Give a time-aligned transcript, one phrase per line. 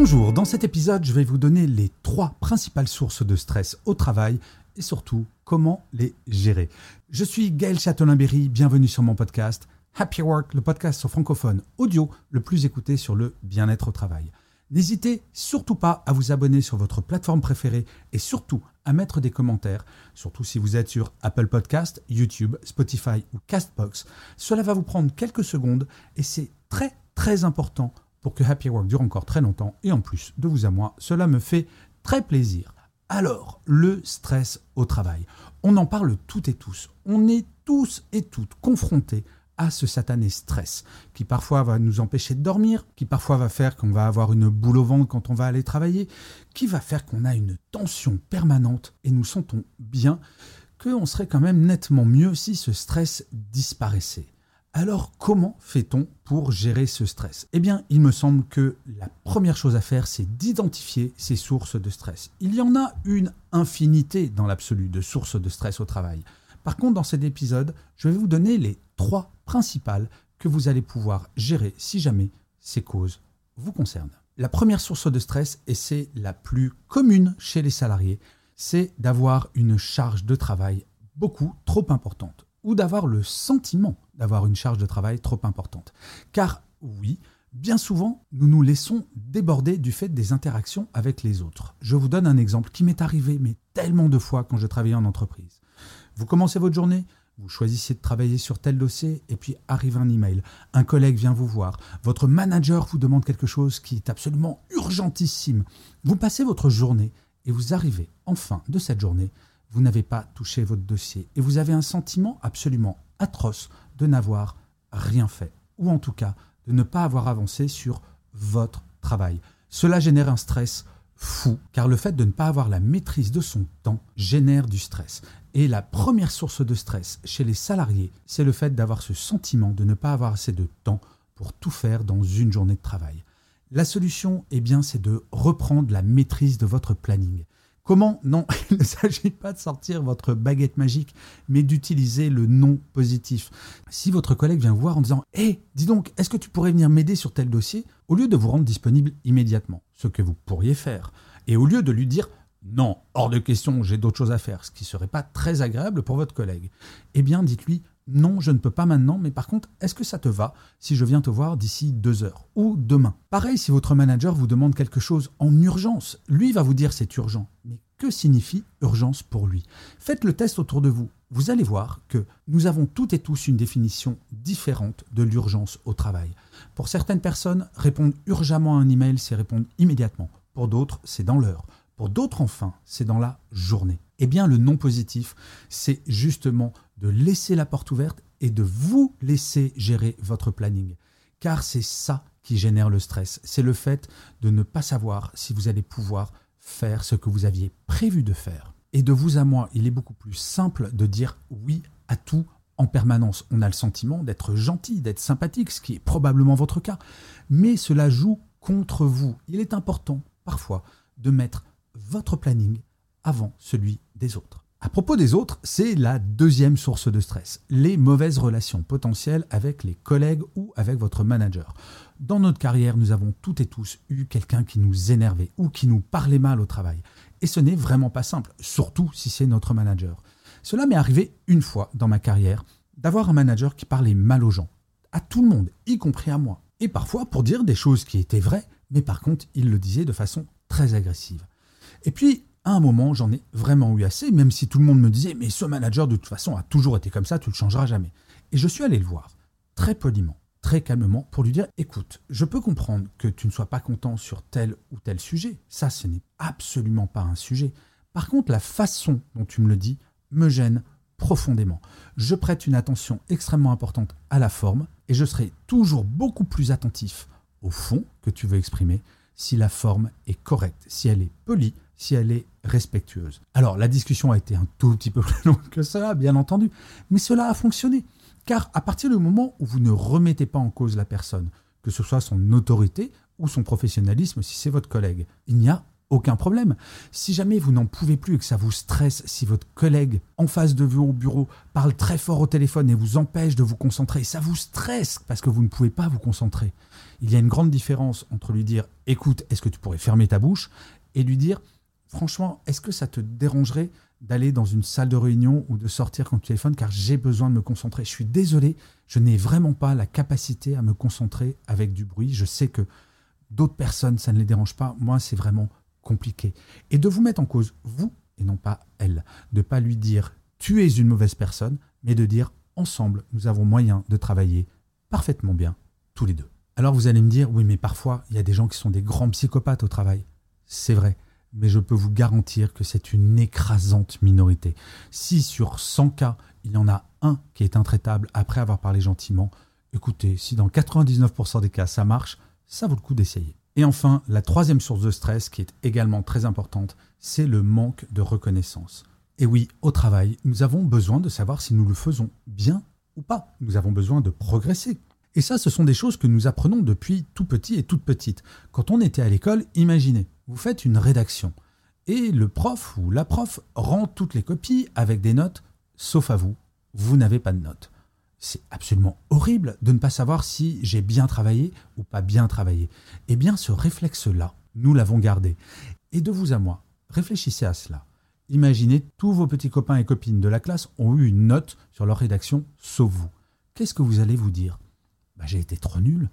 [0.00, 3.94] Bonjour, dans cet épisode, je vais vous donner les trois principales sources de stress au
[3.94, 4.38] travail
[4.76, 6.68] et surtout comment les gérer.
[7.10, 9.66] Je suis Gaël Châtelain-Berry, bienvenue sur mon podcast
[9.96, 14.30] Happy Work, le podcast francophone audio le plus écouté sur le bien-être au travail.
[14.70, 19.32] N'hésitez surtout pas à vous abonner sur votre plateforme préférée et surtout à mettre des
[19.32, 19.84] commentaires,
[20.14, 24.06] surtout si vous êtes sur Apple Podcast, YouTube, Spotify ou Castbox.
[24.36, 28.86] Cela va vous prendre quelques secondes et c'est très très important pour que Happy Work
[28.86, 31.66] dure encore très longtemps et en plus de vous à moi, cela me fait
[32.02, 32.74] très plaisir.
[33.08, 35.26] Alors, le stress au travail.
[35.62, 36.90] On en parle toutes et tous.
[37.06, 39.24] On est tous et toutes confrontés
[39.58, 43.76] à ce satané stress, qui parfois va nous empêcher de dormir, qui parfois va faire
[43.76, 46.08] qu'on va avoir une boule au ventre quand on va aller travailler,
[46.54, 50.20] qui va faire qu'on a une tension permanente et nous sentons bien
[50.80, 54.28] qu'on serait quand même nettement mieux si ce stress disparaissait.
[54.74, 57.48] Alors comment fait-on pour gérer ce stress?
[57.52, 61.80] Eh bien, il me semble que la première chose à faire, c'est d'identifier ces sources
[61.80, 62.30] de stress.
[62.40, 66.22] Il y en a une infinité dans l'absolu de sources de stress au travail.
[66.64, 70.08] Par contre, dans cet épisode, je vais vous donner les trois principales
[70.38, 72.30] que vous allez pouvoir gérer si jamais
[72.60, 73.20] ces causes
[73.56, 74.10] vous concernent.
[74.36, 78.20] La première source de stress, et c'est la plus commune chez les salariés,
[78.54, 80.84] c'est d'avoir une charge de travail
[81.16, 85.92] beaucoup trop importante ou d'avoir le sentiment d'avoir une charge de travail trop importante.
[86.32, 87.18] Car oui,
[87.52, 91.74] bien souvent, nous nous laissons déborder du fait des interactions avec les autres.
[91.80, 94.94] Je vous donne un exemple qui m'est arrivé, mais tellement de fois quand je travaillais
[94.94, 95.60] en entreprise.
[96.16, 97.06] Vous commencez votre journée,
[97.38, 100.42] vous choisissez de travailler sur tel dossier et puis arrive un email.
[100.72, 101.78] Un collègue vient vous voir.
[102.02, 105.64] Votre manager vous demande quelque chose qui est absolument urgentissime.
[106.02, 107.12] Vous passez votre journée
[107.46, 109.30] et vous arrivez en fin de cette journée.
[109.70, 114.56] Vous n'avez pas touché votre dossier et vous avez un sentiment absolument atroce de n'avoir
[114.92, 115.52] rien fait.
[115.78, 116.34] Ou en tout cas,
[116.66, 118.02] de ne pas avoir avancé sur
[118.32, 119.40] votre travail.
[119.68, 120.84] Cela génère un stress
[121.14, 124.78] fou, car le fait de ne pas avoir la maîtrise de son temps génère du
[124.78, 125.22] stress.
[125.54, 129.72] Et la première source de stress chez les salariés, c'est le fait d'avoir ce sentiment
[129.72, 131.00] de ne pas avoir assez de temps
[131.34, 133.24] pour tout faire dans une journée de travail.
[133.70, 137.44] La solution, eh bien, c'est de reprendre la maîtrise de votre planning.
[137.88, 138.20] Comment?
[138.22, 141.14] Non, il ne s'agit pas de sortir votre baguette magique,
[141.48, 143.50] mais d'utiliser le non positif.
[143.88, 146.72] Si votre collègue vient vous voir en disant Hé, dis donc, est-ce que tu pourrais
[146.72, 147.86] venir m'aider sur tel dossier?
[148.08, 151.14] Au lieu de vous rendre disponible immédiatement, ce que vous pourriez faire,
[151.46, 152.28] et au lieu de lui dire
[152.62, 155.62] non, hors de question, j'ai d'autres choses à faire, ce qui ne serait pas très
[155.62, 156.70] agréable pour votre collègue.
[157.14, 160.18] Eh bien, dites-lui, non, je ne peux pas maintenant, mais par contre, est-ce que ça
[160.18, 163.14] te va si je viens te voir d'ici deux heures ou demain?
[163.28, 167.16] Pareil, si votre manager vous demande quelque chose en urgence, lui va vous dire c'est
[167.18, 167.48] urgent.
[167.66, 169.64] Mais que signifie urgence pour lui?
[169.98, 171.10] Faites le test autour de vous.
[171.30, 175.92] Vous allez voir que nous avons toutes et tous une définition différente de l'urgence au
[175.92, 176.30] travail.
[176.74, 180.30] Pour certaines personnes, répondre urgemment à un email, c'est répondre immédiatement.
[180.54, 181.66] Pour d'autres, c'est dans l'heure.
[181.96, 184.00] Pour d'autres, enfin, c'est dans la journée.
[184.18, 185.34] Eh bien, le non positif,
[185.68, 190.96] c'est justement de laisser la porte ouverte et de vous laisser gérer votre planning.
[191.40, 193.40] Car c'est ça qui génère le stress.
[193.44, 194.08] C'est le fait
[194.40, 198.32] de ne pas savoir si vous allez pouvoir faire ce que vous aviez prévu de
[198.32, 198.74] faire.
[198.92, 202.46] Et de vous à moi, il est beaucoup plus simple de dire oui à tout
[202.76, 203.44] en permanence.
[203.50, 206.98] On a le sentiment d'être gentil, d'être sympathique, ce qui est probablement votre cas.
[207.50, 209.36] Mais cela joue contre vous.
[209.46, 210.82] Il est important, parfois,
[211.18, 211.64] de mettre
[211.94, 212.80] votre planning
[213.28, 214.64] avant celui des autres.
[214.80, 219.84] À propos des autres, c'est la deuxième source de stress, les mauvaises relations potentielles avec
[219.84, 221.74] les collègues ou avec votre manager.
[222.20, 225.88] Dans notre carrière, nous avons toutes et tous eu quelqu'un qui nous énervait ou qui
[225.88, 227.02] nous parlait mal au travail.
[227.42, 230.22] Et ce n'est vraiment pas simple, surtout si c'est notre manager.
[230.62, 232.64] Cela m'est arrivé une fois dans ma carrière
[232.96, 234.70] d'avoir un manager qui parlait mal aux gens,
[235.12, 236.62] à tout le monde, y compris à moi.
[236.80, 240.06] Et parfois pour dire des choses qui étaient vraies, mais par contre, il le disait
[240.06, 241.44] de façon très agressive.
[242.04, 245.10] Et puis, un moment, j'en ai vraiment eu assez, même si tout le monde me
[245.10, 247.86] disait, mais ce manager, de toute façon, a toujours été comme ça, tu le changeras
[247.86, 248.12] jamais.
[248.52, 249.30] Et je suis allé le voir,
[249.74, 253.70] très poliment, très calmement, pour lui dire, écoute, je peux comprendre que tu ne sois
[253.70, 255.58] pas content sur tel ou tel sujet.
[255.68, 257.72] Ça, ce n'est absolument pas un sujet.
[258.12, 259.98] Par contre, la façon dont tu me le dis
[260.30, 260.82] me gêne
[261.16, 261.80] profondément.
[262.16, 266.70] Je prête une attention extrêmement importante à la forme, Et je serai toujours beaucoup plus
[266.70, 267.28] attentif
[267.62, 269.00] au fond que tu veux exprimer
[269.34, 273.40] si la forme est correcte, si elle est polie, si elle est respectueuse.
[273.54, 276.70] Alors la discussion a été un tout petit peu plus longue que cela, bien entendu,
[277.10, 278.04] mais cela a fonctionné.
[278.46, 281.50] Car à partir du moment où vous ne remettez pas en cause la personne,
[281.82, 285.84] que ce soit son autorité ou son professionnalisme si c'est votre collègue, il n'y a
[286.10, 286.74] aucun problème.
[287.12, 290.46] Si jamais vous n'en pouvez plus et que ça vous stresse, si votre collègue en
[290.46, 293.76] face de vous au bureau parle très fort au téléphone et vous empêche de vous
[293.76, 296.72] concentrer, ça vous stresse parce que vous ne pouvez pas vous concentrer.
[297.20, 300.28] Il y a une grande différence entre lui dire écoute, est-ce que tu pourrais fermer
[300.28, 300.70] ta bouche?
[301.14, 301.60] et lui dire
[302.08, 303.90] franchement, est-ce que ça te dérangerait
[304.20, 307.50] d'aller dans une salle de réunion ou de sortir quand tu téléphones car j'ai besoin
[307.50, 308.04] de me concentrer.
[308.04, 308.76] Je suis désolé,
[309.06, 312.32] je n'ai vraiment pas la capacité à me concentrer avec du bruit.
[312.32, 312.82] Je sais que
[313.50, 314.96] d'autres personnes, ça ne les dérange pas.
[314.98, 315.68] Moi, c'est vraiment
[316.02, 316.54] compliqué.
[316.90, 319.24] Et de vous mettre en cause, vous, et non pas elle.
[319.52, 323.64] De pas lui dire tu es une mauvaise personne, mais de dire ensemble, nous avons
[323.64, 324.66] moyen de travailler
[325.10, 325.76] parfaitement bien,
[326.14, 326.48] tous les deux.
[326.74, 328.90] Alors vous allez me dire, oui, mais parfois, il y a des gens qui sont
[328.90, 330.24] des grands psychopathes au travail.
[330.66, 331.16] C'est vrai
[331.52, 334.74] mais je peux vous garantir que c'est une écrasante minorité.
[335.10, 339.00] Si sur 100 cas, il y en a un qui est intraitable après avoir parlé
[339.00, 339.50] gentiment,
[339.92, 343.56] écoutez, si dans 99% des cas ça marche, ça vaut le coup d'essayer.
[343.76, 348.06] Et enfin, la troisième source de stress qui est également très importante, c'est le manque
[348.12, 349.04] de reconnaissance.
[349.38, 352.82] Et oui, au travail, nous avons besoin de savoir si nous le faisons bien
[353.16, 353.54] ou pas.
[353.60, 354.98] Nous avons besoin de progresser.
[355.36, 358.42] Et ça, ce sont des choses que nous apprenons depuis tout petit et toute petite.
[358.72, 361.52] Quand on était à l'école, imaginez, vous faites une rédaction
[362.08, 365.62] et le prof ou la prof rend toutes les copies avec des notes,
[365.94, 366.56] sauf à vous,
[366.94, 367.90] vous n'avez pas de notes.
[368.38, 372.88] C'est absolument horrible de ne pas savoir si j'ai bien travaillé ou pas bien travaillé.
[373.28, 375.56] Eh bien, ce réflexe-là, nous l'avons gardé.
[376.12, 378.06] Et de vous à moi, réfléchissez à cela.
[378.48, 382.06] Imaginez tous vos petits copains et copines de la classe ont eu une note sur
[382.06, 383.28] leur rédaction, sauf vous.
[383.74, 384.78] Qu'est-ce que vous allez vous dire?
[385.36, 386.30] Bah, J'ai été trop nul,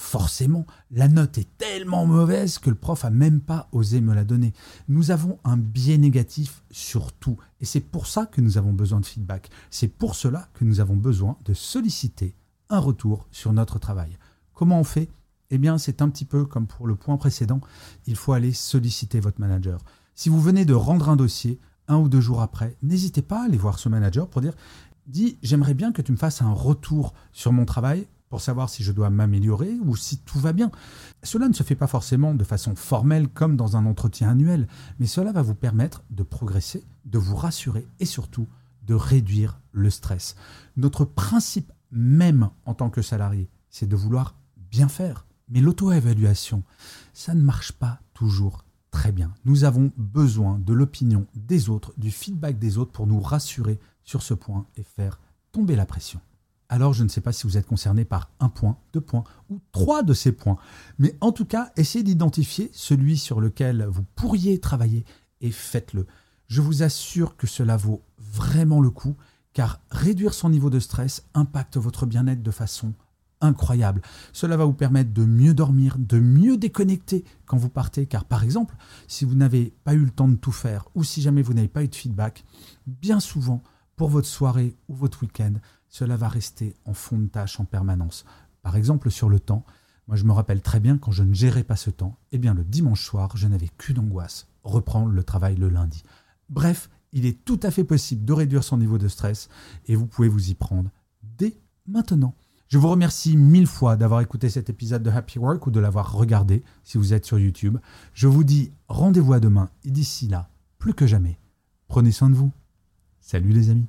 [0.00, 4.24] forcément, la note est tellement mauvaise que le prof a même pas osé me la
[4.24, 4.54] donner.
[4.88, 7.36] Nous avons un biais négatif sur tout.
[7.60, 9.50] Et c'est pour ça que nous avons besoin de feedback.
[9.68, 12.34] C'est pour cela que nous avons besoin de solliciter
[12.70, 14.16] un retour sur notre travail.
[14.54, 15.10] Comment on fait?
[15.50, 17.60] Eh bien, c'est un petit peu comme pour le point précédent.
[18.06, 19.80] Il faut aller solliciter votre manager.
[20.14, 23.44] Si vous venez de rendre un dossier, un ou deux jours après, n'hésitez pas à
[23.44, 24.54] aller voir ce manager pour dire
[25.06, 28.82] Dis, j'aimerais bien que tu me fasses un retour sur mon travail pour savoir si
[28.82, 30.70] je dois m'améliorer ou si tout va bien.
[31.22, 34.68] Cela ne se fait pas forcément de façon formelle comme dans un entretien annuel,
[34.98, 38.48] mais cela va vous permettre de progresser, de vous rassurer et surtout
[38.86, 40.36] de réduire le stress.
[40.76, 45.26] Notre principe même en tant que salarié, c'est de vouloir bien faire.
[45.48, 46.62] Mais l'auto-évaluation,
[47.12, 49.34] ça ne marche pas toujours très bien.
[49.44, 54.22] Nous avons besoin de l'opinion des autres, du feedback des autres pour nous rassurer sur
[54.22, 55.18] ce point et faire
[55.50, 56.20] tomber la pression
[56.70, 59.60] alors je ne sais pas si vous êtes concerné par un point, deux points ou
[59.72, 60.56] trois de ces points.
[60.98, 65.04] Mais en tout cas, essayez d'identifier celui sur lequel vous pourriez travailler
[65.40, 66.06] et faites-le.
[66.46, 69.16] Je vous assure que cela vaut vraiment le coup,
[69.52, 72.94] car réduire son niveau de stress impacte votre bien-être de façon
[73.40, 74.02] incroyable.
[74.32, 78.44] Cela va vous permettre de mieux dormir, de mieux déconnecter quand vous partez, car par
[78.44, 78.76] exemple,
[79.08, 81.68] si vous n'avez pas eu le temps de tout faire, ou si jamais vous n'avez
[81.68, 82.44] pas eu de feedback,
[82.86, 83.62] bien souvent,
[83.96, 85.54] pour votre soirée ou votre week-end,
[85.90, 88.24] cela va rester en fond de tâche en permanence.
[88.62, 89.64] Par exemple, sur le temps,
[90.06, 92.54] moi je me rappelle très bien quand je ne gérais pas ce temps, eh bien
[92.54, 96.02] le dimanche soir, je n'avais qu'une angoisse, reprendre le travail le lundi.
[96.48, 99.48] Bref, il est tout à fait possible de réduire son niveau de stress
[99.86, 100.90] et vous pouvez vous y prendre
[101.22, 102.34] dès maintenant.
[102.68, 106.12] Je vous remercie mille fois d'avoir écouté cet épisode de Happy Work ou de l'avoir
[106.12, 107.78] regardé si vous êtes sur YouTube.
[108.14, 110.48] Je vous dis rendez-vous à demain et d'ici là,
[110.78, 111.36] plus que jamais,
[111.88, 112.52] prenez soin de vous.
[113.20, 113.88] Salut les amis.